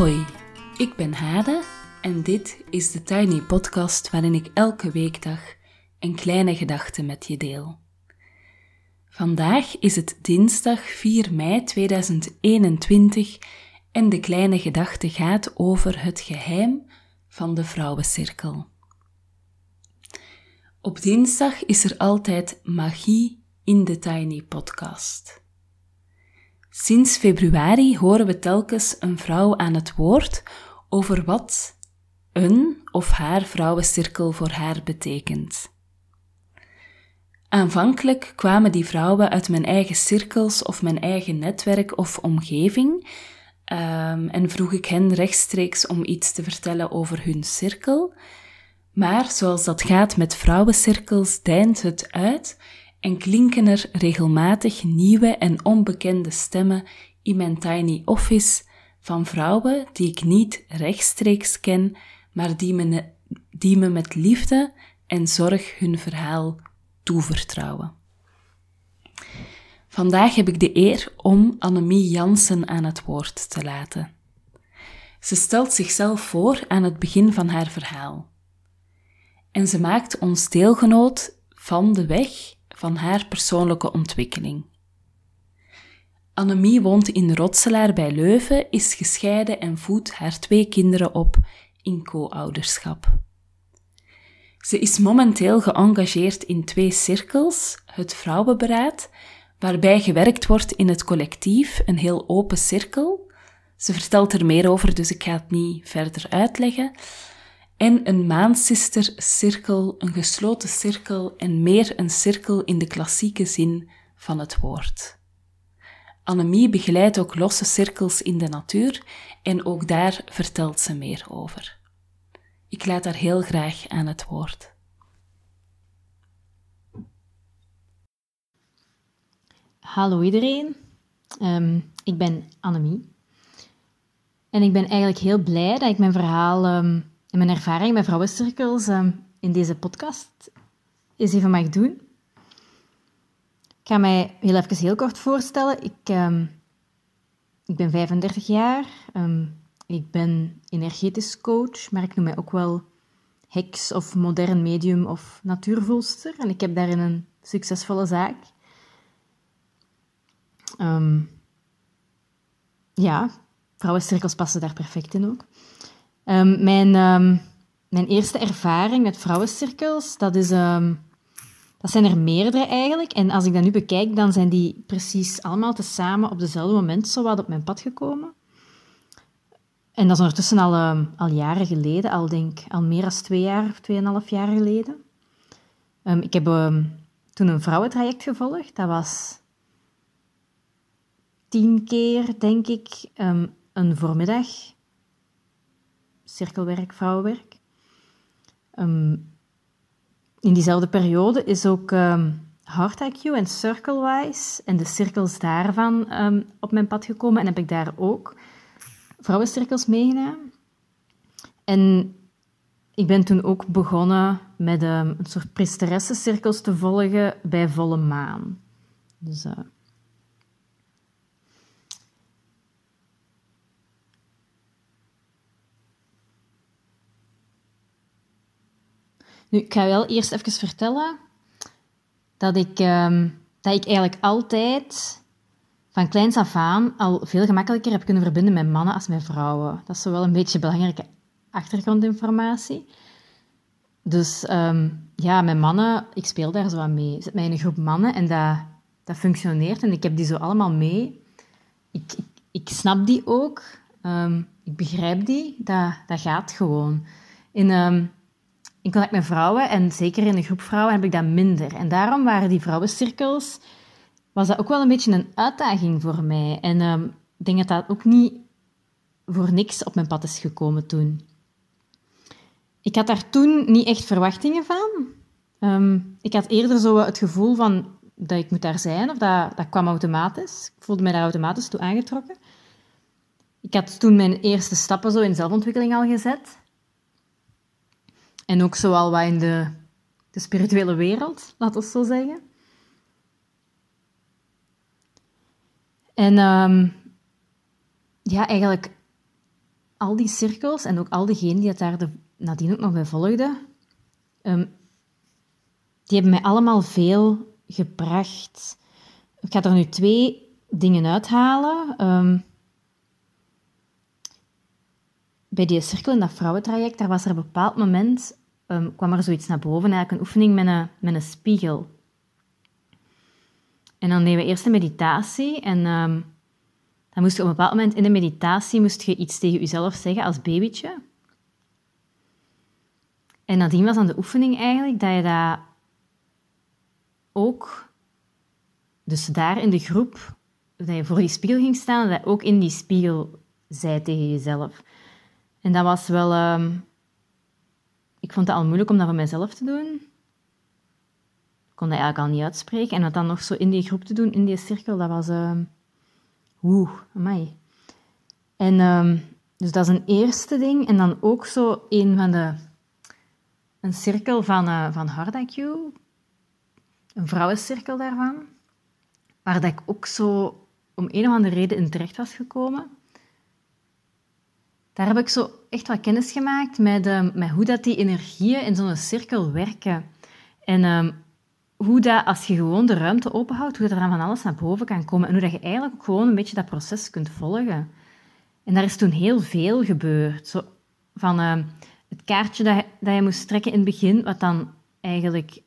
Hoi, 0.00 0.26
ik 0.76 0.96
ben 0.96 1.12
Hade 1.12 1.62
en 2.02 2.22
dit 2.22 2.64
is 2.70 2.90
de 2.90 3.02
Tiny 3.02 3.40
Podcast 3.40 4.10
waarin 4.10 4.34
ik 4.34 4.50
elke 4.54 4.90
weekdag 4.90 5.40
een 5.98 6.14
kleine 6.14 6.56
gedachte 6.56 7.02
met 7.02 7.26
je 7.26 7.36
deel. 7.36 7.78
Vandaag 9.08 9.78
is 9.78 9.96
het 9.96 10.18
dinsdag 10.22 10.80
4 10.80 11.34
mei 11.34 11.64
2021 11.64 13.38
en 13.92 14.08
de 14.08 14.20
kleine 14.20 14.58
gedachte 14.58 15.10
gaat 15.10 15.56
over 15.56 16.02
het 16.02 16.20
geheim 16.20 16.90
van 17.28 17.54
de 17.54 17.64
vrouwencirkel. 17.64 18.66
Op 20.80 21.02
dinsdag 21.02 21.64
is 21.64 21.84
er 21.84 21.96
altijd 21.96 22.60
magie 22.62 23.44
in 23.64 23.84
de 23.84 23.98
Tiny 23.98 24.42
Podcast. 24.42 25.42
Sinds 26.72 27.16
februari 27.16 27.96
horen 27.96 28.26
we 28.26 28.38
telkens 28.38 28.96
een 29.00 29.18
vrouw 29.18 29.56
aan 29.56 29.74
het 29.74 29.94
woord 29.94 30.42
over 30.88 31.24
wat 31.24 31.76
een 32.32 32.88
of 32.92 33.10
haar 33.10 33.42
vrouwencirkel 33.42 34.32
voor 34.32 34.50
haar 34.50 34.80
betekent. 34.84 35.72
Aanvankelijk 37.48 38.32
kwamen 38.36 38.72
die 38.72 38.86
vrouwen 38.86 39.30
uit 39.30 39.48
mijn 39.48 39.64
eigen 39.64 39.94
cirkels 39.94 40.62
of 40.62 40.82
mijn 40.82 41.00
eigen 41.00 41.38
netwerk 41.38 41.98
of 41.98 42.18
omgeving 42.18 42.92
um, 43.72 44.28
en 44.28 44.50
vroeg 44.50 44.72
ik 44.72 44.86
hen 44.86 45.14
rechtstreeks 45.14 45.86
om 45.86 46.04
iets 46.04 46.32
te 46.32 46.42
vertellen 46.42 46.90
over 46.90 47.24
hun 47.24 47.44
cirkel. 47.44 48.14
Maar 48.92 49.30
zoals 49.30 49.64
dat 49.64 49.82
gaat 49.82 50.16
met 50.16 50.36
vrouwencirkels, 50.36 51.42
deint 51.42 51.82
het 51.82 52.12
uit 52.12 52.58
en 53.00 53.16
klinken 53.16 53.66
er 53.66 53.88
regelmatig 53.92 54.84
nieuwe 54.84 55.36
en 55.36 55.64
onbekende 55.64 56.30
stemmen 56.30 56.84
in 57.22 57.36
mijn 57.36 57.58
tiny 57.58 58.02
office 58.04 58.62
van 59.00 59.26
vrouwen 59.26 59.86
die 59.92 60.08
ik 60.08 60.22
niet 60.24 60.64
rechtstreeks 60.68 61.60
ken, 61.60 61.96
maar 62.32 62.56
die 62.56 62.74
me, 62.74 63.04
die 63.50 63.76
me 63.76 63.88
met 63.88 64.14
liefde 64.14 64.72
en 65.06 65.26
zorg 65.26 65.78
hun 65.78 65.98
verhaal 65.98 66.58
toevertrouwen. 67.02 67.92
Vandaag 69.88 70.34
heb 70.34 70.48
ik 70.48 70.60
de 70.60 70.76
eer 70.76 71.12
om 71.16 71.56
Annemie 71.58 72.10
Jansen 72.10 72.68
aan 72.68 72.84
het 72.84 73.04
woord 73.04 73.50
te 73.50 73.64
laten. 73.64 74.14
Ze 75.20 75.36
stelt 75.36 75.72
zichzelf 75.72 76.20
voor 76.20 76.64
aan 76.68 76.82
het 76.82 76.98
begin 76.98 77.32
van 77.32 77.48
haar 77.48 77.66
verhaal. 77.66 78.28
En 79.52 79.68
ze 79.68 79.80
maakt 79.80 80.18
ons 80.18 80.48
deelgenoot 80.48 81.38
van 81.48 81.92
de 81.92 82.06
weg 82.06 82.58
van 82.80 82.96
haar 82.96 83.26
persoonlijke 83.26 83.92
ontwikkeling. 83.92 84.64
Annemie 86.34 86.80
woont 86.80 87.08
in 87.08 87.34
Rotselaar 87.34 87.92
bij 87.92 88.10
Leuven, 88.10 88.70
is 88.70 88.94
gescheiden 88.94 89.60
en 89.60 89.78
voedt 89.78 90.12
haar 90.12 90.38
twee 90.38 90.68
kinderen 90.68 91.14
op 91.14 91.36
in 91.82 92.04
co-ouderschap. 92.04 93.06
Ze 94.58 94.78
is 94.78 94.98
momenteel 94.98 95.60
geëngageerd 95.60 96.42
in 96.42 96.64
twee 96.64 96.90
cirkels, 96.90 97.78
het 97.86 98.14
Vrouwenberaad, 98.14 99.10
waarbij 99.58 100.00
gewerkt 100.00 100.46
wordt 100.46 100.72
in 100.72 100.88
het 100.88 101.04
collectief, 101.04 101.82
een 101.86 101.98
heel 101.98 102.24
open 102.28 102.58
cirkel. 102.58 103.30
Ze 103.76 103.92
vertelt 103.92 104.32
er 104.32 104.46
meer 104.46 104.70
over, 104.70 104.94
dus 104.94 105.10
ik 105.10 105.22
ga 105.22 105.32
het 105.32 105.50
niet 105.50 105.88
verder 105.88 106.26
uitleggen 106.28 106.92
en 107.80 108.08
een 108.08 108.26
maansister-cirkel, 108.26 109.94
een 109.98 110.12
gesloten 110.12 110.68
cirkel 110.68 111.36
en 111.36 111.62
meer 111.62 111.98
een 111.98 112.10
cirkel 112.10 112.64
in 112.64 112.78
de 112.78 112.86
klassieke 112.86 113.44
zin 113.44 113.90
van 114.16 114.38
het 114.38 114.58
woord. 114.58 115.18
Annemie 116.24 116.68
begeleidt 116.68 117.18
ook 117.18 117.34
losse 117.34 117.64
cirkels 117.64 118.22
in 118.22 118.38
de 118.38 118.48
natuur 118.48 119.04
en 119.42 119.64
ook 119.64 119.88
daar 119.88 120.22
vertelt 120.24 120.80
ze 120.80 120.94
meer 120.94 121.24
over. 121.28 121.78
Ik 122.68 122.86
laat 122.86 123.04
haar 123.04 123.14
heel 123.14 123.42
graag 123.42 123.88
aan 123.88 124.06
het 124.06 124.24
woord. 124.24 124.72
Hallo 129.78 130.22
iedereen, 130.22 130.76
um, 131.42 131.92
ik 132.04 132.18
ben 132.18 132.48
Annemie. 132.60 133.12
En 134.50 134.62
ik 134.62 134.72
ben 134.72 134.88
eigenlijk 134.88 135.18
heel 135.18 135.38
blij 135.38 135.78
dat 135.78 135.90
ik 135.90 135.98
mijn 135.98 136.12
verhaal 136.12 136.76
um, 136.76 137.09
en 137.30 137.38
mijn 137.38 137.50
ervaring 137.50 137.94
met 137.94 138.04
vrouwencirkels 138.04 138.88
uh, 138.88 139.06
in 139.40 139.52
deze 139.52 139.74
podcast 139.74 140.50
eens 141.16 141.32
even 141.32 141.50
mag 141.50 141.68
doen. 141.68 142.00
Ik 143.68 143.96
ga 143.96 143.98
mij 143.98 144.36
heel 144.40 144.54
even 144.54 144.76
heel 144.76 144.96
kort 144.96 145.18
voorstellen. 145.18 145.82
Ik, 145.82 146.08
uh, 146.10 146.40
ik 147.64 147.76
ben 147.76 147.90
35 147.90 148.46
jaar. 148.46 148.86
Um, 149.14 149.58
ik 149.86 150.10
ben 150.10 150.60
energetisch 150.68 151.40
coach, 151.40 151.90
maar 151.90 152.02
ik 152.02 152.14
noem 152.14 152.24
mij 152.24 152.36
ook 152.36 152.50
wel 152.50 152.82
heks 153.48 153.92
of 153.92 154.14
modern 154.14 154.62
medium 154.62 155.06
of 155.06 155.40
natuurvoelster. 155.42 156.34
En 156.38 156.48
ik 156.48 156.60
heb 156.60 156.74
daarin 156.74 156.98
een 156.98 157.26
succesvolle 157.42 158.06
zaak. 158.06 158.36
Ja, 162.94 163.30
vrouwencirkels 163.76 164.34
passen 164.34 164.60
daar 164.60 164.72
perfect 164.72 165.14
in 165.14 165.26
ook. 165.26 165.44
Um, 166.30 166.64
mijn, 166.64 166.94
um, 166.94 167.40
mijn 167.88 168.06
eerste 168.06 168.38
ervaring 168.38 169.02
met 169.02 169.16
vrouwencirkels, 169.16 170.18
dat, 170.18 170.36
is, 170.36 170.50
um, 170.50 171.00
dat 171.78 171.90
zijn 171.90 172.04
er 172.04 172.18
meerdere 172.18 172.66
eigenlijk. 172.66 173.12
En 173.12 173.30
als 173.30 173.44
ik 173.44 173.52
dat 173.52 173.62
nu 173.62 173.70
bekijk, 173.70 174.16
dan 174.16 174.32
zijn 174.32 174.48
die 174.48 174.84
precies 174.86 175.42
allemaal 175.42 175.72
tezamen 175.72 176.30
op 176.30 176.38
dezelfde 176.38 176.74
moment 176.74 177.08
zo 177.08 177.22
wat 177.22 177.38
op 177.38 177.48
mijn 177.48 177.64
pad 177.64 177.80
gekomen. 177.80 178.32
En 179.92 180.06
dat 180.06 180.16
is 180.16 180.18
ondertussen 180.18 180.58
al, 180.58 181.06
al 181.16 181.28
jaren 181.28 181.66
geleden, 181.66 182.10
al 182.10 182.28
denk 182.28 182.58
al 182.68 182.82
meer 182.82 183.02
dan 183.02 183.10
twee 183.10 183.40
jaar 183.40 183.64
of 183.64 183.80
tweeënhalf 183.80 184.28
jaar 184.28 184.48
geleden. 184.48 184.96
ik 186.20 186.32
heb 186.32 186.44
toen 187.32 187.48
een 187.48 187.60
vrouwentraject 187.60 188.22
gevolgd. 188.22 188.76
Dat 188.76 188.88
was 188.88 189.38
tien 191.48 191.84
keer, 191.84 192.38
denk 192.38 192.66
ik, 192.66 192.88
een 193.72 193.96
voormiddag 193.96 194.46
cirkelwerk, 196.34 196.92
vrouwenwerk. 196.92 197.56
Um, 198.74 199.32
in 200.40 200.52
diezelfde 200.52 200.88
periode 200.88 201.44
is 201.44 201.66
ook 201.66 201.90
um, 201.90 202.48
Heart 202.64 203.00
IQ 203.00 203.22
en 203.22 203.46
Circlewise 203.46 204.62
en 204.64 204.76
de 204.76 204.84
cirkels 204.84 205.38
daarvan 205.38 206.12
um, 206.12 206.46
op 206.60 206.72
mijn 206.72 206.86
pad 206.86 207.04
gekomen 207.04 207.40
en 207.40 207.46
heb 207.46 207.58
ik 207.58 207.68
daar 207.68 207.92
ook 207.96 208.36
vrouwencirkels 209.18 209.86
meegedaan. 209.86 210.52
En 211.64 212.14
ik 212.94 213.06
ben 213.06 213.24
toen 213.24 213.42
ook 213.42 213.66
begonnen 213.66 214.40
met 214.56 214.82
een 214.82 215.16
soort 215.22 215.52
priesteressencirkels 215.52 216.60
te 216.60 216.76
volgen 216.76 217.34
bij 217.42 217.68
volle 217.68 217.96
maan. 217.96 218.60
Dus 219.18 219.44
uh, 219.44 219.52
Nu, 229.50 229.58
ik 229.58 229.72
ga 229.72 229.86
wel 229.86 230.06
eerst 230.06 230.32
even 230.32 230.52
vertellen 230.52 231.18
dat 232.36 232.56
ik, 232.56 232.78
ehm, 232.78 233.28
dat 233.60 233.74
ik 233.74 233.84
eigenlijk 233.84 234.16
altijd 234.20 235.22
van 235.90 236.08
kleins 236.08 236.36
af 236.36 236.56
aan 236.56 236.94
al 236.96 237.20
veel 237.26 237.44
gemakkelijker 237.44 237.92
heb 237.92 238.04
kunnen 238.04 238.22
verbinden 238.22 238.52
met 238.52 238.68
mannen 238.68 238.94
als 238.94 239.08
met 239.08 239.22
vrouwen. 239.22 239.82
Dat 239.84 239.96
is 239.96 240.04
wel 240.04 240.22
een 240.22 240.32
beetje 240.32 240.58
belangrijke 240.58 241.04
achtergrondinformatie. 241.50 242.86
Dus 244.02 244.50
um, 244.50 245.10
ja, 245.16 245.42
met 245.42 245.58
mannen, 245.58 246.06
ik 246.14 246.26
speel 246.26 246.52
daar 246.52 246.68
zo 246.68 246.78
aan 246.78 246.94
mee. 246.94 247.16
Ik 247.16 247.22
zit 247.22 247.34
mij 247.34 247.44
in 247.44 247.52
een 247.52 247.58
groep 247.58 247.76
mannen 247.76 248.14
en 248.14 248.26
dat, 248.26 248.56
dat 249.04 249.16
functioneert 249.16 249.82
en 249.82 249.92
ik 249.92 250.02
heb 250.02 250.16
die 250.16 250.26
zo 250.26 250.36
allemaal 250.36 250.72
mee. 250.72 251.24
Ik, 251.90 252.12
ik, 252.50 252.68
snap 252.68 253.06
die 253.06 253.22
ook. 253.24 253.62
Um, 254.02 254.48
ik 254.64 254.76
begrijp 254.76 255.26
die. 255.26 255.56
Dat, 255.58 255.92
dat 256.06 256.20
gaat 256.20 256.52
gewoon. 256.52 257.04
In, 257.52 257.70
in 258.82 258.90
contact 258.90 259.12
met 259.12 259.24
vrouwen, 259.24 259.68
en 259.68 259.92
zeker 259.92 260.26
in 260.26 260.36
een 260.36 260.42
groep 260.42 260.60
vrouwen, 260.60 260.94
heb 260.94 261.04
ik 261.04 261.12
dat 261.12 261.24
minder. 261.24 261.74
En 261.74 261.88
daarom 261.88 262.24
waren 262.24 262.48
die 262.48 262.60
vrouwencirkels, 262.60 263.60
was 264.32 264.46
dat 264.46 264.58
ook 264.58 264.68
wel 264.68 264.80
een 264.80 264.88
beetje 264.88 265.12
een 265.12 265.28
uitdaging 265.34 266.02
voor 266.02 266.22
mij. 266.22 266.58
En 266.60 266.80
um, 266.80 267.04
ik 267.38 267.44
denk 267.44 267.58
dat 267.58 267.68
dat 267.68 267.84
ook 267.88 268.04
niet 268.04 268.34
voor 269.26 269.52
niks 269.52 269.84
op 269.84 269.94
mijn 269.94 270.06
pad 270.06 270.24
is 270.24 270.38
gekomen 270.38 270.86
toen. 270.86 271.20
Ik 272.82 272.94
had 272.94 273.06
daar 273.06 273.30
toen 273.30 273.70
niet 273.70 273.86
echt 273.86 274.04
verwachtingen 274.04 274.64
van. 274.64 275.06
Um, 275.60 276.16
ik 276.20 276.32
had 276.32 276.48
eerder 276.48 276.78
zo 276.78 276.96
het 276.96 277.18
gevoel 277.18 277.54
van 277.54 277.86
dat 278.14 278.38
ik 278.38 278.50
moet 278.50 278.62
daar 278.62 278.78
zijn, 278.78 279.10
of 279.10 279.18
dat, 279.18 279.56
dat 279.56 279.68
kwam 279.68 279.86
automatisch. 279.86 280.72
Ik 280.76 280.82
voelde 280.82 281.02
mij 281.02 281.12
daar 281.12 281.22
automatisch 281.22 281.68
toe 281.68 281.80
aangetrokken. 281.80 282.36
Ik 283.60 283.74
had 283.74 284.00
toen 284.00 284.16
mijn 284.16 284.40
eerste 284.40 284.76
stappen 284.76 285.12
zo 285.12 285.20
in 285.20 285.34
zelfontwikkeling 285.34 285.94
al 285.94 286.06
gezet. 286.06 286.58
En 288.50 288.62
ook 288.62 288.74
zoal 288.74 289.10
wat 289.10 289.22
in 289.22 289.38
de, 289.38 289.66
de 290.30 290.40
spirituele 290.40 290.94
wereld, 290.94 291.54
laten 291.58 291.80
we 291.80 291.86
zo 291.86 292.02
zeggen. 292.02 292.40
En 296.14 296.38
um, 296.38 296.92
ja, 298.22 298.46
eigenlijk 298.46 298.90
al 299.96 300.16
die 300.16 300.28
cirkels 300.28 300.84
en 300.84 300.98
ook 300.98 301.08
al 301.08 301.26
diegenen 301.26 301.60
die 301.60 301.68
het 301.68 301.78
daar 301.78 301.98
de, 301.98 302.10
nadien 302.36 302.72
ook 302.72 302.78
nog 302.78 302.92
bij 302.92 303.04
volgden, 303.04 303.58
ehm, 304.42 304.66
die 306.04 306.20
hebben 306.20 306.30
mij 306.30 306.42
allemaal 306.42 306.82
veel 306.82 307.54
gebracht. 307.66 308.78
Ik 309.40 309.52
ga 309.52 309.62
er 309.62 309.72
nu 309.72 309.84
twee 309.84 310.48
dingen 310.68 311.06
uithalen. 311.06 311.94
Ehm, 311.96 312.38
bij 315.48 315.66
die 315.66 315.80
cirkel 315.80 316.12
in 316.12 316.20
dat 316.20 316.32
vrouwentraject, 316.32 316.98
daar 316.98 317.08
was 317.08 317.24
er 317.24 317.30
een 317.30 317.36
bepaald 317.36 317.76
moment, 317.76 318.38
um, 318.70 318.96
kwam 318.96 319.12
er 319.12 319.22
zoiets 319.22 319.46
naar 319.46 319.58
boven, 319.58 319.92
eigenlijk 319.92 320.10
een 320.10 320.26
oefening 320.26 320.54
met 320.54 320.66
een, 320.66 320.88
met 320.98 321.14
een 321.14 321.22
spiegel. 321.22 321.98
En 323.98 324.08
dan 324.08 324.24
deden 324.24 324.38
we 324.38 324.44
eerst 324.44 324.66
een 324.66 324.72
meditatie 324.72 325.60
en 325.60 325.86
um, 325.86 326.24
dan 327.10 327.22
moest 327.22 327.36
je 327.36 327.42
op 327.42 327.48
een 327.48 327.54
bepaald 327.54 327.74
moment 327.74 327.94
in 327.94 328.02
de 328.02 328.10
meditatie 328.10 328.80
moest 328.80 329.02
je 329.02 329.16
iets 329.16 329.38
tegen 329.38 329.60
jezelf 329.60 329.94
zeggen 329.94 330.24
als 330.24 330.42
babytje. 330.42 331.02
En 333.44 333.58
nadien 333.58 333.84
was 333.84 333.96
dan 333.96 334.06
de 334.06 334.16
oefening 334.16 334.58
eigenlijk 334.58 335.00
dat 335.00 335.14
je 335.14 335.22
dat 335.22 335.58
ook, 337.32 337.92
dus 339.04 339.26
daar 339.26 339.62
in 339.62 339.70
de 339.70 339.78
groep, 339.78 340.36
dat 340.76 340.96
je 340.96 341.04
voor 341.04 341.18
die 341.18 341.28
spiegel 341.28 341.58
ging 341.58 341.76
staan, 341.76 342.08
dat 342.08 342.20
je 342.20 342.26
ook 342.26 342.42
in 342.42 342.60
die 342.60 342.70
spiegel 342.70 343.42
zei 343.68 344.02
tegen 344.02 344.30
jezelf. 344.30 344.82
En 345.60 345.72
dat 345.72 345.84
was 345.84 346.08
wel... 346.08 346.54
Um, 346.54 346.88
ik 348.30 348.36
vond 348.36 348.48
het 348.48 348.56
al 348.56 348.64
moeilijk 348.64 348.90
om 348.90 348.96
dat 348.96 349.06
voor 349.06 349.16
mezelf 349.16 349.54
te 349.54 349.64
doen. 349.64 349.86
Ik 351.70 351.74
kon 351.74 351.88
dat 351.88 351.98
eigenlijk 351.98 352.18
al 352.18 352.34
niet 352.34 352.42
uitspreken. 352.42 352.96
En 352.96 353.02
dat 353.02 353.14
dan 353.14 353.26
nog 353.26 353.42
zo 353.42 353.54
in 353.54 353.70
die 353.70 353.82
groep 353.82 354.04
te 354.04 354.14
doen, 354.14 354.32
in 354.32 354.44
die 354.44 354.56
cirkel, 354.56 354.98
dat 354.98 355.08
was... 355.08 355.28
Uh, 355.28 355.52
Oeh, 356.62 356.90
amai. 357.14 357.56
En 358.56 358.80
um, 358.80 359.22
dus 359.56 359.72
dat 359.72 359.88
is 359.88 359.94
een 359.94 360.02
eerste 360.06 360.58
ding. 360.58 360.88
En 360.88 360.96
dan 360.96 361.16
ook 361.20 361.46
zo 361.46 361.82
een 361.88 362.16
van 362.16 362.30
de... 362.30 362.54
Een 363.80 363.92
cirkel 363.92 364.42
van, 364.42 364.68
uh, 364.68 364.92
van 364.92 365.06
Hardak 365.06 365.56
een 365.56 367.28
vrouwencirkel 367.28 367.96
daarvan, 367.96 368.34
waar 369.42 369.60
dat 369.60 369.72
ik 369.72 369.80
ook 369.86 370.06
zo 370.06 370.46
om 370.94 371.08
een 371.10 371.26
of 371.26 371.34
andere 371.34 371.54
reden 371.54 371.78
in 371.78 371.90
terecht 371.90 372.16
was 372.16 372.34
gekomen. 372.34 372.90
Daar 375.00 375.08
heb 375.08 375.18
ik 375.18 375.28
zo 375.28 375.50
echt 375.68 375.88
wat 375.88 376.00
kennis 376.00 376.32
gemaakt 376.32 376.78
met, 376.78 377.06
uh, 377.06 377.30
met 377.34 377.50
hoe 377.50 377.64
dat 377.64 377.84
die 377.84 377.96
energieën 377.96 378.62
in 378.62 378.76
zo'n 378.76 378.96
cirkel 378.96 379.52
werken. 379.52 380.04
En 380.64 380.84
um, 380.84 381.12
hoe 381.76 382.00
dat, 382.00 382.24
als 382.24 382.46
je 382.46 382.54
gewoon 382.54 382.86
de 382.86 382.94
ruimte 382.94 383.32
openhoudt, 383.32 383.76
hoe 383.76 383.88
dat 383.88 383.96
er 383.96 384.02
dan 384.02 384.18
van 384.18 384.26
alles 384.26 384.42
naar 384.42 384.54
boven 384.54 384.86
kan 384.86 385.04
komen. 385.04 385.26
En 385.26 385.32
hoe 385.32 385.42
dat 385.42 385.50
je 385.50 385.58
eigenlijk 385.58 385.94
ook 385.94 386.04
gewoon 386.04 386.28
een 386.28 386.34
beetje 386.34 386.54
dat 386.54 386.64
proces 386.64 387.10
kunt 387.10 387.28
volgen. 387.28 387.90
En 388.64 388.74
daar 388.74 388.82
is 388.82 388.96
toen 388.96 389.10
heel 389.10 389.40
veel 389.40 389.84
gebeurd. 389.84 390.48
Zo 390.48 390.62
van 391.14 391.40
uh, 391.40 391.56
het 392.08 392.24
kaartje 392.24 392.64
dat 392.64 392.84
dat 393.00 393.14
je 393.14 393.22
moest 393.22 393.48
trekken 393.48 393.72
in 393.72 393.76
het 393.76 393.86
begin, 393.86 394.22
wat 394.22 394.40
dan 394.40 394.70
eigenlijk 395.00 395.62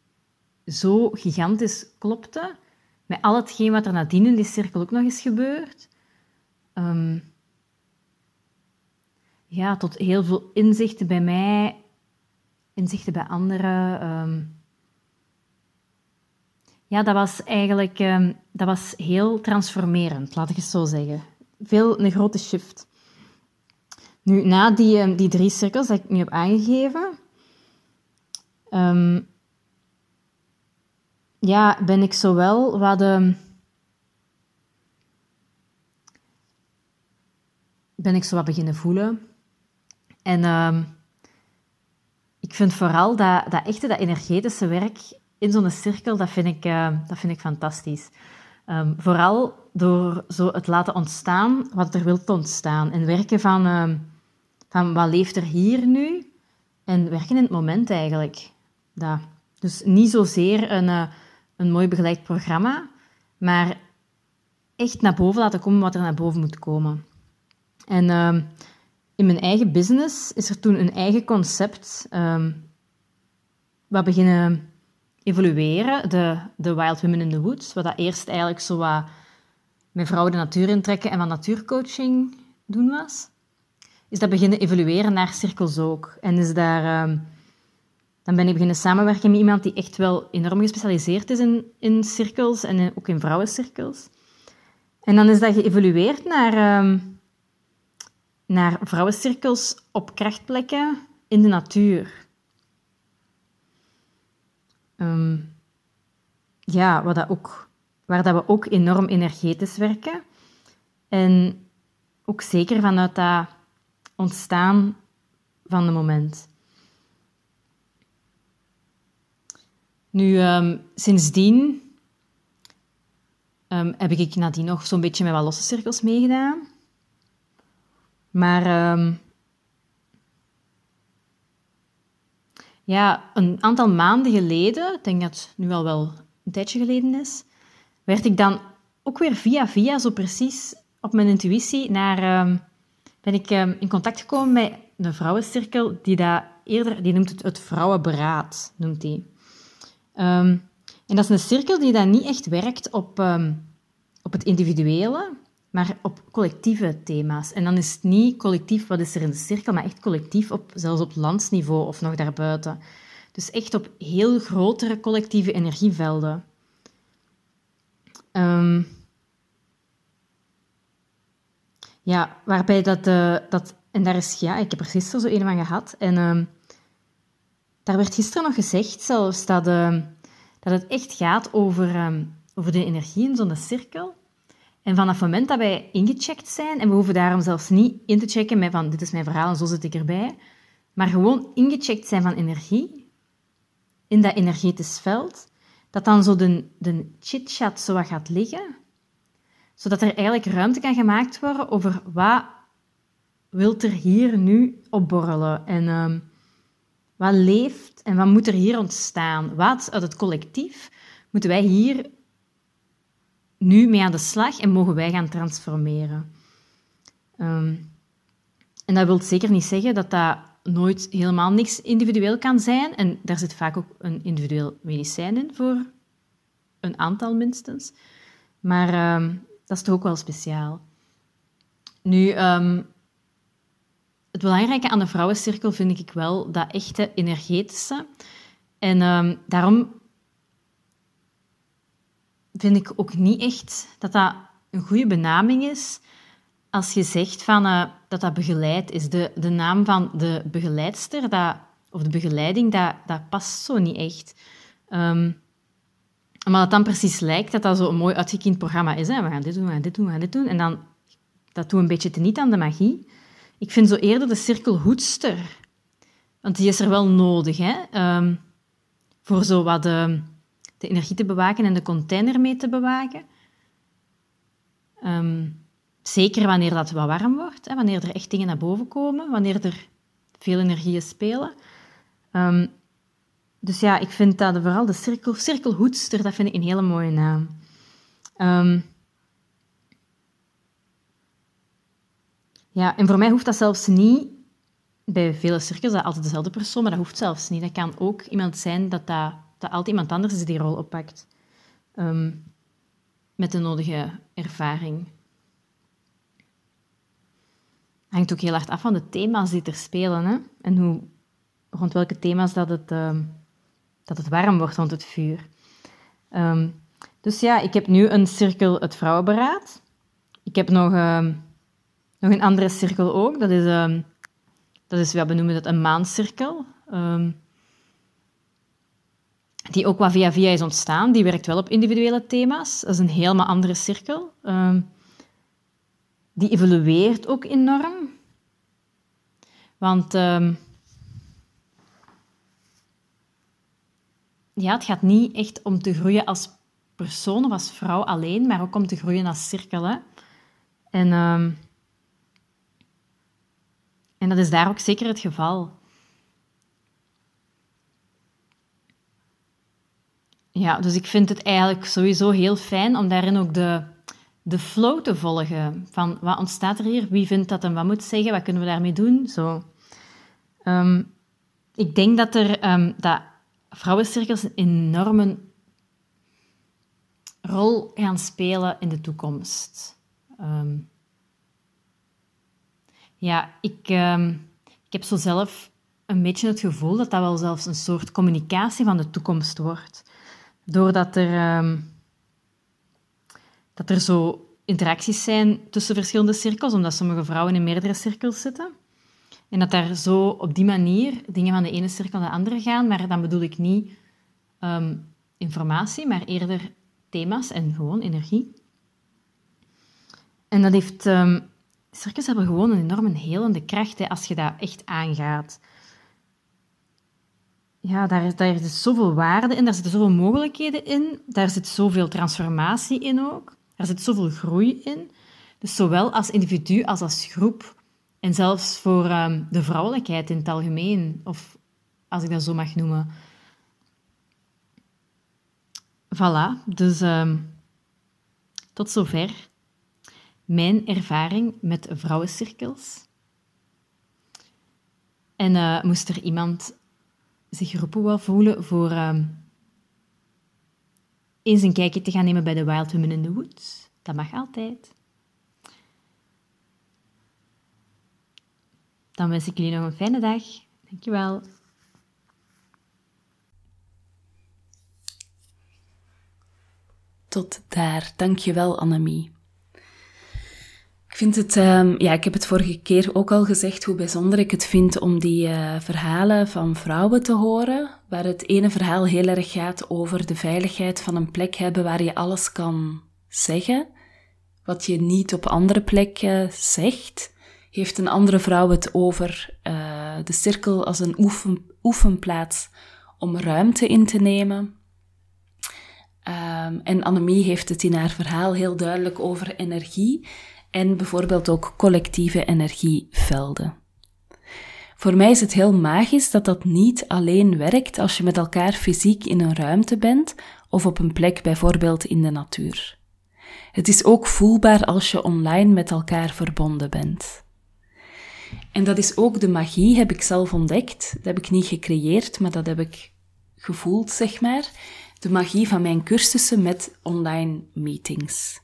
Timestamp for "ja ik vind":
283.80-284.38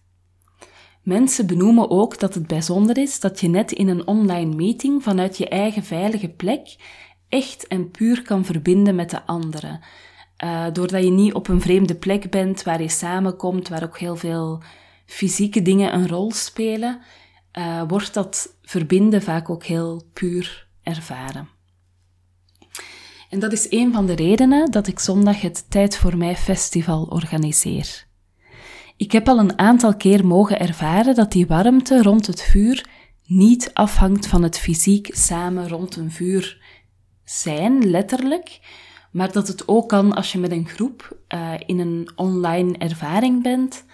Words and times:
Mensen 1.09 1.47
benoemen 1.47 1.89
ook 1.89 2.19
dat 2.19 2.33
het 2.33 2.47
bijzonder 2.47 2.97
is 2.97 3.19
dat 3.19 3.39
je 3.39 3.47
net 3.47 3.71
in 3.71 3.87
een 3.87 4.07
online 4.07 4.55
meeting 4.55 5.03
vanuit 5.03 5.37
je 5.37 5.47
eigen 5.47 5.83
veilige 5.83 6.29
plek 6.29 6.75
echt 7.29 7.67
en 7.67 7.91
puur 7.91 8.21
kan 8.21 8.45
verbinden 8.45 8.95
met 8.95 9.09
de 9.09 9.25
anderen. 9.25 9.79
Uh, 10.43 10.65
doordat 10.73 11.03
je 11.03 11.09
niet 11.09 11.33
op 11.33 11.47
een 11.47 11.61
vreemde 11.61 11.95
plek 11.95 12.29
bent 12.29 12.63
waar 12.63 12.81
je 12.81 12.89
samenkomt, 12.89 13.67
waar 13.67 13.83
ook 13.83 13.97
heel 13.97 14.15
veel 14.15 14.61
fysieke 15.05 15.61
dingen 15.61 15.93
een 15.93 16.07
rol 16.07 16.31
spelen, 16.31 17.01
uh, 17.57 17.83
wordt 17.87 18.13
dat 18.13 18.57
verbinden 18.61 19.21
vaak 19.21 19.49
ook 19.49 19.63
heel 19.63 20.03
puur 20.13 20.67
ervaren. 20.83 21.49
En 23.29 23.39
dat 23.39 23.51
is 23.51 23.71
een 23.71 23.93
van 23.93 24.05
de 24.05 24.15
redenen 24.15 24.71
dat 24.71 24.87
ik 24.87 24.99
zondag 24.99 25.41
het 25.41 25.65
Tijd 25.69 25.97
voor 25.97 26.17
Mij 26.17 26.35
Festival 26.35 27.03
organiseer. 27.03 28.07
Ik 28.99 29.11
heb 29.11 29.27
al 29.27 29.39
een 29.39 29.57
aantal 29.57 29.95
keer 29.95 30.25
mogen 30.25 30.59
ervaren 30.59 31.15
dat 31.15 31.31
die 31.31 31.47
warmte 31.47 32.01
rond 32.01 32.27
het 32.27 32.41
vuur 32.41 32.89
niet 33.25 33.73
afhangt 33.73 34.27
van 34.27 34.43
het 34.43 34.59
fysiek 34.59 35.15
samen 35.15 35.67
rond 35.67 35.95
een 35.95 36.11
vuur 36.11 36.61
zijn, 37.23 37.89
letterlijk, 37.89 38.59
maar 39.11 39.31
dat 39.31 39.47
het 39.47 39.67
ook 39.67 39.89
kan 39.89 40.13
als 40.13 40.31
je 40.31 40.37
met 40.39 40.51
een 40.51 40.67
groep 40.67 41.17
uh, 41.33 41.53
in 41.65 41.79
een 41.79 42.09
online 42.15 42.77
ervaring 42.77 43.43
bent. 43.43 43.85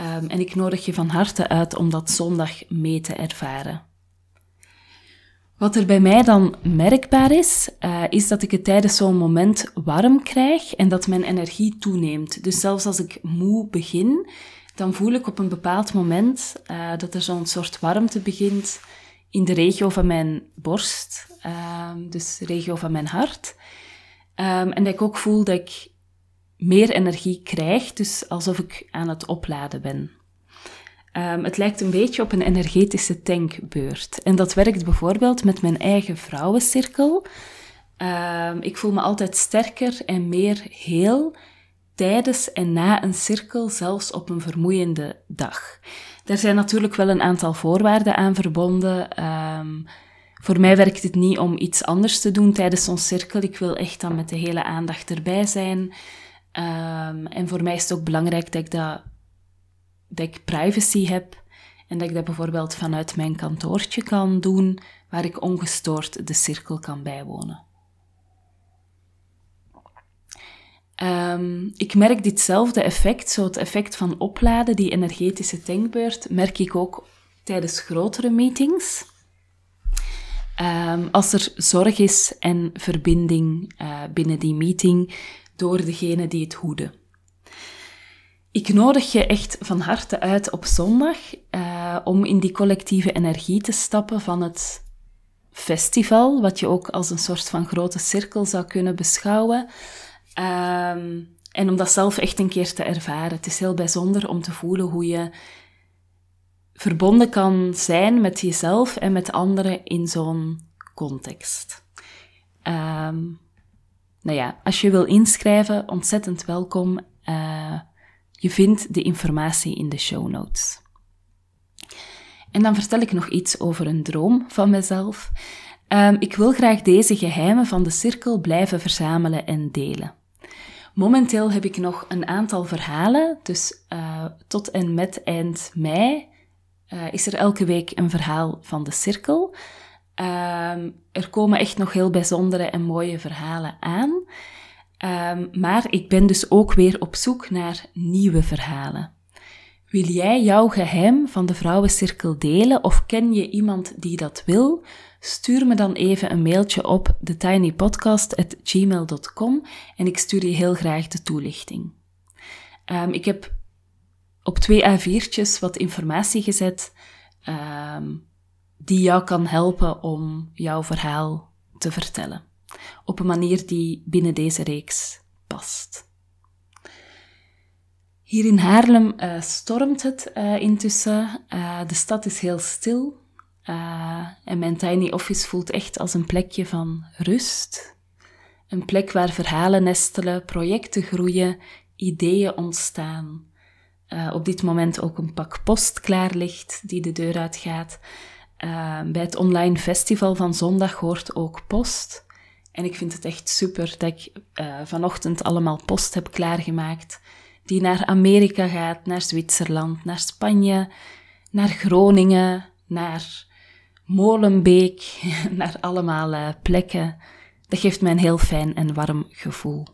Um, 0.00 0.28
en 0.28 0.40
ik 0.40 0.54
nodig 0.54 0.84
je 0.84 0.94
van 0.94 1.08
harte 1.08 1.48
uit 1.48 1.76
om 1.76 1.90
dat 1.90 2.10
zondag 2.10 2.68
mee 2.68 3.00
te 3.00 3.14
ervaren. 3.14 3.82
Wat 5.62 5.76
er 5.76 5.86
bij 5.86 6.00
mij 6.00 6.22
dan 6.22 6.54
merkbaar 6.62 7.32
is, 7.32 7.70
uh, 7.80 8.04
is 8.08 8.28
dat 8.28 8.42
ik 8.42 8.50
het 8.50 8.64
tijdens 8.64 8.96
zo'n 8.96 9.16
moment 9.16 9.70
warm 9.74 10.22
krijg 10.22 10.74
en 10.74 10.88
dat 10.88 11.06
mijn 11.06 11.22
energie 11.22 11.78
toeneemt. 11.78 12.44
Dus 12.44 12.60
zelfs 12.60 12.86
als 12.86 13.00
ik 13.00 13.18
moe 13.22 13.68
begin, 13.70 14.30
dan 14.74 14.94
voel 14.94 15.12
ik 15.12 15.26
op 15.26 15.38
een 15.38 15.48
bepaald 15.48 15.92
moment 15.94 16.54
uh, 16.70 16.96
dat 16.96 17.14
er 17.14 17.22
zo'n 17.22 17.46
soort 17.46 17.80
warmte 17.80 18.20
begint 18.20 18.80
in 19.30 19.44
de 19.44 19.54
regio 19.54 19.88
van 19.88 20.06
mijn 20.06 20.42
borst, 20.54 21.26
uh, 21.46 21.90
dus 22.08 22.38
de 22.38 22.46
regio 22.46 22.74
van 22.74 22.92
mijn 22.92 23.06
hart. 23.06 23.54
Um, 24.36 24.72
en 24.72 24.84
dat 24.84 24.94
ik 24.94 25.02
ook 25.02 25.16
voel 25.16 25.44
dat 25.44 25.58
ik 25.58 25.88
meer 26.56 26.90
energie 26.90 27.42
krijg, 27.42 27.92
dus 27.92 28.28
alsof 28.28 28.58
ik 28.58 28.88
aan 28.90 29.08
het 29.08 29.26
opladen 29.26 29.82
ben. 29.82 30.10
Um, 31.12 31.44
het 31.44 31.56
lijkt 31.56 31.80
een 31.80 31.90
beetje 31.90 32.22
op 32.22 32.32
een 32.32 32.42
energetische 32.42 33.22
tankbeurt. 33.22 34.22
En 34.22 34.36
dat 34.36 34.54
werkt 34.54 34.84
bijvoorbeeld 34.84 35.44
met 35.44 35.62
mijn 35.62 35.78
eigen 35.78 36.16
vrouwencirkel. 36.16 37.26
Um, 37.96 38.62
ik 38.62 38.76
voel 38.76 38.92
me 38.92 39.00
altijd 39.00 39.36
sterker 39.36 40.04
en 40.06 40.28
meer 40.28 40.62
heel 40.70 41.36
tijdens 41.94 42.52
en 42.52 42.72
na 42.72 43.02
een 43.02 43.14
cirkel, 43.14 43.68
zelfs 43.68 44.10
op 44.10 44.30
een 44.30 44.40
vermoeiende 44.40 45.16
dag. 45.26 45.78
Daar 46.24 46.38
zijn 46.38 46.54
natuurlijk 46.54 46.94
wel 46.94 47.08
een 47.08 47.22
aantal 47.22 47.54
voorwaarden 47.54 48.16
aan 48.16 48.34
verbonden. 48.34 49.24
Um, 49.24 49.86
voor 50.42 50.60
mij 50.60 50.76
werkt 50.76 51.02
het 51.02 51.14
niet 51.14 51.38
om 51.38 51.58
iets 51.58 51.84
anders 51.84 52.20
te 52.20 52.30
doen 52.30 52.52
tijdens 52.52 52.84
zo'n 52.84 52.98
cirkel. 52.98 53.42
Ik 53.42 53.58
wil 53.58 53.76
echt 53.76 54.00
dan 54.00 54.14
met 54.14 54.28
de 54.28 54.36
hele 54.36 54.64
aandacht 54.64 55.10
erbij 55.10 55.46
zijn. 55.46 55.94
En 57.28 57.44
voor 57.48 57.62
mij 57.62 57.74
is 57.74 57.82
het 57.82 57.98
ook 57.98 58.04
belangrijk 58.04 58.52
dat 58.52 58.64
ik, 58.64 58.70
dat, 58.70 59.02
dat 60.14 60.26
ik 60.26 60.44
privacy 60.44 61.06
heb. 61.06 61.42
En 61.88 61.98
dat 61.98 62.08
ik 62.08 62.14
dat 62.14 62.24
bijvoorbeeld 62.24 62.74
vanuit 62.74 63.16
mijn 63.16 63.36
kantoortje 63.36 64.02
kan 64.02 64.40
doen, 64.40 64.78
waar 65.10 65.24
ik 65.24 65.42
ongestoord 65.42 66.26
de 66.26 66.34
cirkel 66.34 66.78
kan 66.78 67.02
bijwonen. 67.02 67.64
Um, 71.02 71.72
ik 71.76 71.94
merk 71.94 72.22
ditzelfde 72.22 72.82
effect, 72.82 73.30
zo 73.30 73.44
het 73.44 73.56
effect 73.56 73.96
van 73.96 74.18
opladen, 74.18 74.76
die 74.76 74.90
energetische 74.90 75.62
tankbeurt, 75.62 76.30
merk 76.30 76.58
ik 76.58 76.74
ook 76.74 77.06
tijdens 77.42 77.80
grotere 77.80 78.30
meetings. 78.30 79.04
Um, 80.60 81.08
als 81.10 81.32
er 81.32 81.52
zorg 81.54 81.98
is 81.98 82.38
en 82.38 82.70
verbinding 82.74 83.74
uh, 83.80 84.02
binnen 84.14 84.38
die 84.38 84.54
meeting 84.54 85.14
door 85.56 85.84
degene 85.84 86.28
die 86.28 86.44
het 86.44 86.54
hoeden. 86.54 87.01
Ik 88.52 88.72
nodig 88.72 89.12
je 89.12 89.26
echt 89.26 89.56
van 89.60 89.80
harte 89.80 90.20
uit 90.20 90.50
op 90.50 90.64
zondag 90.64 91.16
uh, 91.50 91.98
om 92.04 92.24
in 92.24 92.40
die 92.40 92.52
collectieve 92.52 93.12
energie 93.12 93.60
te 93.60 93.72
stappen 93.72 94.20
van 94.20 94.42
het 94.42 94.84
festival, 95.50 96.40
wat 96.40 96.60
je 96.60 96.66
ook 96.66 96.88
als 96.88 97.10
een 97.10 97.18
soort 97.18 97.48
van 97.48 97.66
grote 97.66 97.98
cirkel 97.98 98.44
zou 98.44 98.64
kunnen 98.64 98.96
beschouwen. 98.96 99.68
Um, 100.38 101.36
en 101.50 101.68
om 101.68 101.76
dat 101.76 101.90
zelf 101.90 102.18
echt 102.18 102.38
een 102.38 102.48
keer 102.48 102.74
te 102.74 102.82
ervaren. 102.82 103.36
Het 103.36 103.46
is 103.46 103.58
heel 103.58 103.74
bijzonder 103.74 104.28
om 104.28 104.42
te 104.42 104.52
voelen 104.52 104.86
hoe 104.86 105.06
je 105.06 105.30
verbonden 106.74 107.28
kan 107.28 107.74
zijn 107.74 108.20
met 108.20 108.40
jezelf 108.40 108.96
en 108.96 109.12
met 109.12 109.32
anderen 109.32 109.84
in 109.84 110.06
zo'n 110.06 110.60
context. 110.94 111.84
Um, 112.62 113.40
nou 114.22 114.38
ja, 114.38 114.60
als 114.64 114.80
je 114.80 114.90
wil 114.90 115.04
inschrijven, 115.04 115.88
ontzettend 115.88 116.44
welkom. 116.44 117.00
Uh, 117.28 117.80
je 118.42 118.50
vindt 118.50 118.94
de 118.94 119.02
informatie 119.02 119.76
in 119.76 119.88
de 119.88 119.98
show 119.98 120.28
notes. 120.28 120.80
En 122.50 122.62
dan 122.62 122.74
vertel 122.74 123.00
ik 123.00 123.12
nog 123.12 123.28
iets 123.28 123.60
over 123.60 123.86
een 123.86 124.02
droom 124.02 124.44
van 124.48 124.70
mezelf. 124.70 125.30
Um, 125.88 126.16
ik 126.18 126.34
wil 126.34 126.52
graag 126.52 126.82
deze 126.82 127.16
geheimen 127.16 127.66
van 127.66 127.82
de 127.82 127.90
cirkel 127.90 128.40
blijven 128.40 128.80
verzamelen 128.80 129.46
en 129.46 129.70
delen. 129.70 130.14
Momenteel 130.94 131.52
heb 131.52 131.64
ik 131.64 131.76
nog 131.76 132.04
een 132.08 132.26
aantal 132.26 132.64
verhalen, 132.64 133.38
dus 133.42 133.84
uh, 133.92 134.24
tot 134.46 134.70
en 134.70 134.94
met 134.94 135.22
eind 135.22 135.70
mei 135.74 136.26
uh, 136.88 137.12
is 137.12 137.26
er 137.26 137.34
elke 137.34 137.64
week 137.64 137.92
een 137.94 138.10
verhaal 138.10 138.58
van 138.60 138.84
de 138.84 138.90
cirkel. 138.90 139.54
Uh, 140.20 140.26
er 141.12 141.28
komen 141.30 141.58
echt 141.58 141.78
nog 141.78 141.92
heel 141.92 142.10
bijzondere 142.10 142.64
en 142.64 142.82
mooie 142.82 143.18
verhalen 143.18 143.76
aan. 143.80 144.22
Um, 145.04 145.48
maar 145.52 145.86
ik 145.90 146.08
ben 146.08 146.26
dus 146.26 146.50
ook 146.50 146.74
weer 146.74 147.00
op 147.00 147.16
zoek 147.16 147.50
naar 147.50 147.86
nieuwe 147.92 148.42
verhalen. 148.42 149.12
Wil 149.92 150.04
jij 150.04 150.42
jouw 150.42 150.68
geheim 150.68 151.28
van 151.28 151.46
de 151.46 151.54
vrouwencirkel 151.54 152.38
delen 152.38 152.84
of 152.84 153.06
ken 153.06 153.32
je 153.32 153.50
iemand 153.50 154.02
die 154.02 154.16
dat 154.16 154.42
wil? 154.46 154.84
Stuur 155.20 155.66
me 155.66 155.74
dan 155.74 155.92
even 155.92 156.32
een 156.32 156.42
mailtje 156.42 156.86
op 156.86 157.16
thetinypodcast.gmail.com 157.24 159.62
en 159.96 160.06
ik 160.06 160.18
stuur 160.18 160.46
je 160.46 160.54
heel 160.54 160.74
graag 160.74 161.08
de 161.08 161.22
toelichting. 161.22 161.92
Um, 162.92 163.12
ik 163.12 163.24
heb 163.24 163.54
op 164.42 164.58
twee 164.58 164.98
A4'tjes 164.98 165.58
wat 165.60 165.76
informatie 165.76 166.42
gezet 166.42 166.92
um, 167.48 168.26
die 168.76 169.00
jou 169.00 169.24
kan 169.24 169.46
helpen 169.46 170.02
om 170.02 170.50
jouw 170.54 170.82
verhaal 170.82 171.52
te 171.78 171.92
vertellen. 171.92 172.42
Op 173.04 173.20
een 173.20 173.26
manier 173.26 173.66
die 173.66 174.02
binnen 174.06 174.34
deze 174.34 174.62
reeks 174.62 175.20
past. 175.46 176.10
Hier 178.32 178.44
in 178.44 178.58
Haarlem 178.58 179.12
uh, 179.16 179.40
stormt 179.40 180.02
het 180.02 180.32
uh, 180.34 180.60
intussen. 180.60 181.44
Uh, 181.48 181.80
de 181.86 181.94
stad 181.94 182.26
is 182.26 182.38
heel 182.38 182.58
stil. 182.58 183.20
en 184.44 184.58
mijn 184.58 184.76
tiny 184.76 185.10
office 185.10 185.48
voelt 185.48 185.70
echt 185.70 185.98
als 185.98 186.14
een 186.14 186.26
plekje 186.26 186.66
van 186.66 187.04
rust. 187.16 187.96
Een 188.68 188.84
plek 188.84 189.12
waar 189.12 189.30
verhalen 189.30 189.82
nestelen, 189.82 190.44
projecten 190.44 191.02
groeien, 191.02 191.58
ideeën 191.96 192.56
ontstaan. 192.56 193.46
op 194.32 194.44
dit 194.44 194.62
moment 194.62 195.00
ook 195.00 195.18
een 195.18 195.34
pak 195.34 195.60
post 195.64 196.00
klaar 196.00 196.34
ligt 196.34 196.88
die 196.88 197.00
de 197.00 197.12
deur 197.12 197.38
uitgaat. 197.38 197.98
bij 199.06 199.22
het 199.22 199.36
online 199.36 199.76
festival 199.76 200.34
van 200.34 200.54
zondag 200.54 200.92
hoort 200.92 201.36
ook 201.36 201.66
post. 201.66 202.24
En 202.72 202.84
ik 202.84 202.94
vind 202.94 203.12
het 203.12 203.24
echt 203.24 203.48
super 203.48 203.94
dat 203.98 204.08
ik 204.08 204.32
vanochtend 204.84 205.42
allemaal 205.42 205.80
post 205.84 206.14
heb 206.14 206.30
klaargemaakt 206.30 207.20
die 207.64 207.80
naar 207.80 208.04
Amerika 208.06 208.68
gaat, 208.68 209.06
naar 209.06 209.22
Zwitserland, 209.22 210.04
naar 210.04 210.18
Spanje, 210.18 210.88
naar 211.50 211.68
Groningen, 211.68 212.64
naar 212.86 213.46
Molenbeek, 214.04 215.20
naar 215.50 215.76
allemaal 215.80 216.32
uh, 216.32 216.48
plekken. 216.62 217.16
Dat 217.68 217.78
geeft 217.78 218.00
mij 218.00 218.12
een 218.12 218.18
heel 218.18 218.38
fijn 218.38 218.74
en 218.74 218.94
warm 218.94 219.26
gevoel. 219.28 219.86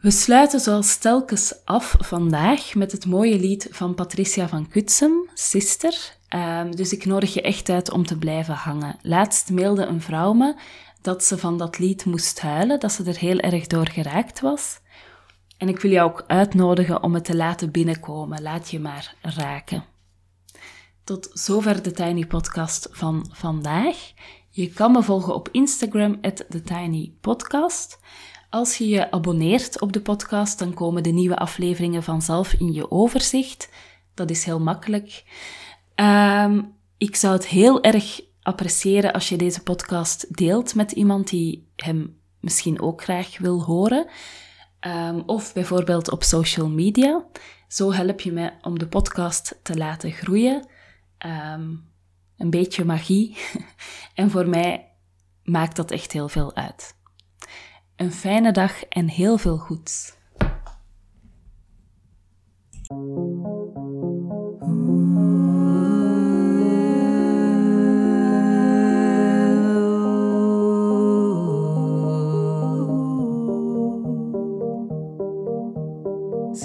We 0.00 0.10
sluiten 0.10 0.60
zoals 0.60 0.96
telkens 0.96 1.54
af 1.64 1.96
vandaag 1.98 2.74
met 2.74 2.92
het 2.92 3.06
mooie 3.06 3.38
lied 3.38 3.68
van 3.70 3.94
Patricia 3.94 4.48
van 4.48 4.68
Kutsem, 4.68 5.30
Sister. 5.34 6.17
Ehm, 6.28 6.70
dus 6.70 6.92
ik 6.92 7.04
nodig 7.04 7.34
je 7.34 7.42
echt 7.42 7.68
uit 7.68 7.90
om 7.90 8.06
te 8.06 8.18
blijven 8.18 8.54
hangen. 8.54 8.98
Laatst 9.02 9.50
mailde 9.50 9.84
een 9.84 10.00
vrouw 10.00 10.32
me 10.32 10.54
dat 11.00 11.24
ze 11.24 11.38
van 11.38 11.58
dat 11.58 11.78
lied 11.78 12.04
moest 12.04 12.40
huilen, 12.40 12.80
dat 12.80 12.92
ze 12.92 13.04
er 13.04 13.18
heel 13.18 13.38
erg 13.38 13.66
door 13.66 13.88
geraakt 13.88 14.40
was. 14.40 14.80
En 15.58 15.68
ik 15.68 15.80
wil 15.80 15.90
jou 15.90 16.10
ook 16.10 16.24
uitnodigen 16.26 17.02
om 17.02 17.14
het 17.14 17.24
te 17.24 17.36
laten 17.36 17.70
binnenkomen. 17.70 18.42
Laat 18.42 18.70
je 18.70 18.80
maar 18.80 19.14
raken. 19.22 19.84
Tot 21.04 21.30
zover 21.32 21.82
de 21.82 21.92
Tiny 21.92 22.26
Podcast 22.26 22.88
van 22.90 23.26
vandaag. 23.32 24.12
Je 24.50 24.68
kan 24.68 24.92
me 24.92 25.02
volgen 25.02 25.34
op 25.34 25.48
Instagram, 25.52 26.20
TheTinyPodcast. 26.20 27.98
Als 28.50 28.78
je 28.78 28.88
je 28.88 29.10
abonneert 29.10 29.80
op 29.80 29.92
de 29.92 30.00
podcast, 30.00 30.58
dan 30.58 30.74
komen 30.74 31.02
de 31.02 31.10
nieuwe 31.10 31.36
afleveringen 31.36 32.02
vanzelf 32.02 32.52
in 32.52 32.72
je 32.72 32.90
overzicht. 32.90 33.68
Dat 34.14 34.30
is 34.30 34.44
heel 34.44 34.60
makkelijk. 34.60 35.24
Ehm, 35.98 36.62
ik 36.96 37.16
zou 37.16 37.34
het 37.34 37.46
heel 37.46 37.82
erg 37.82 38.20
appreciëren 38.42 39.12
als 39.12 39.28
je 39.28 39.36
deze 39.36 39.62
podcast 39.62 40.36
deelt 40.36 40.74
met 40.74 40.92
iemand 40.92 41.28
die 41.28 41.68
hem 41.76 42.20
misschien 42.40 42.80
ook 42.80 43.02
graag 43.02 43.38
wil 43.38 43.62
horen. 43.62 44.06
Ehm, 44.80 45.20
of 45.26 45.52
bijvoorbeeld 45.52 46.10
op 46.10 46.22
social 46.22 46.68
media. 46.68 47.24
Zo 47.68 47.92
help 47.92 48.20
je 48.20 48.32
mij 48.32 48.58
om 48.60 48.78
de 48.78 48.88
podcast 48.88 49.58
te 49.62 49.76
laten 49.76 50.12
groeien. 50.12 50.66
Ehm, 51.18 51.74
een 52.36 52.50
beetje 52.50 52.84
magie. 52.84 53.36
en 54.14 54.30
voor 54.30 54.48
mij 54.48 54.92
maakt 55.42 55.76
dat 55.76 55.90
echt 55.90 56.12
heel 56.12 56.28
veel 56.28 56.54
uit. 56.56 56.94
Een 57.96 58.12
fijne 58.12 58.52
dag 58.52 58.84
en 58.84 59.08
heel 59.08 59.38
veel 59.38 59.56
goeds. 59.56 60.16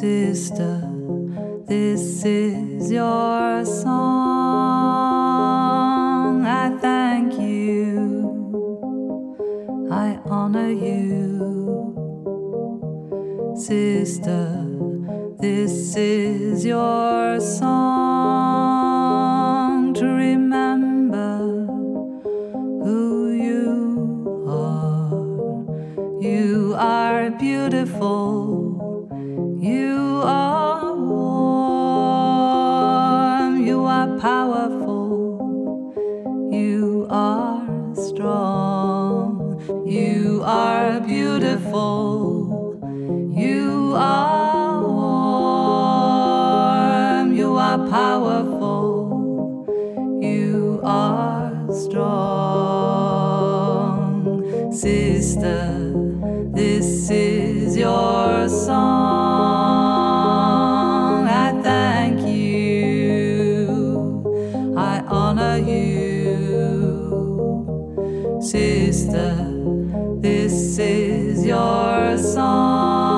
Sister, 0.03 0.83
this 1.65 2.25
is 2.25 2.91
your 2.91 3.63
song. 3.63 3.95
I 6.45 6.77
thank 6.81 7.39
you, 7.39 8.27
I 9.89 10.19
honor 10.25 10.71
you. 10.71 11.95
Sister, 13.55 14.67
this 15.39 15.95
is 15.95 16.65
your 16.65 17.39
song 17.39 18.02
you. 65.67 67.23
Sister, 68.41 69.35
this 70.19 70.77
is 70.77 71.45
your 71.45 72.17
song 72.17 73.12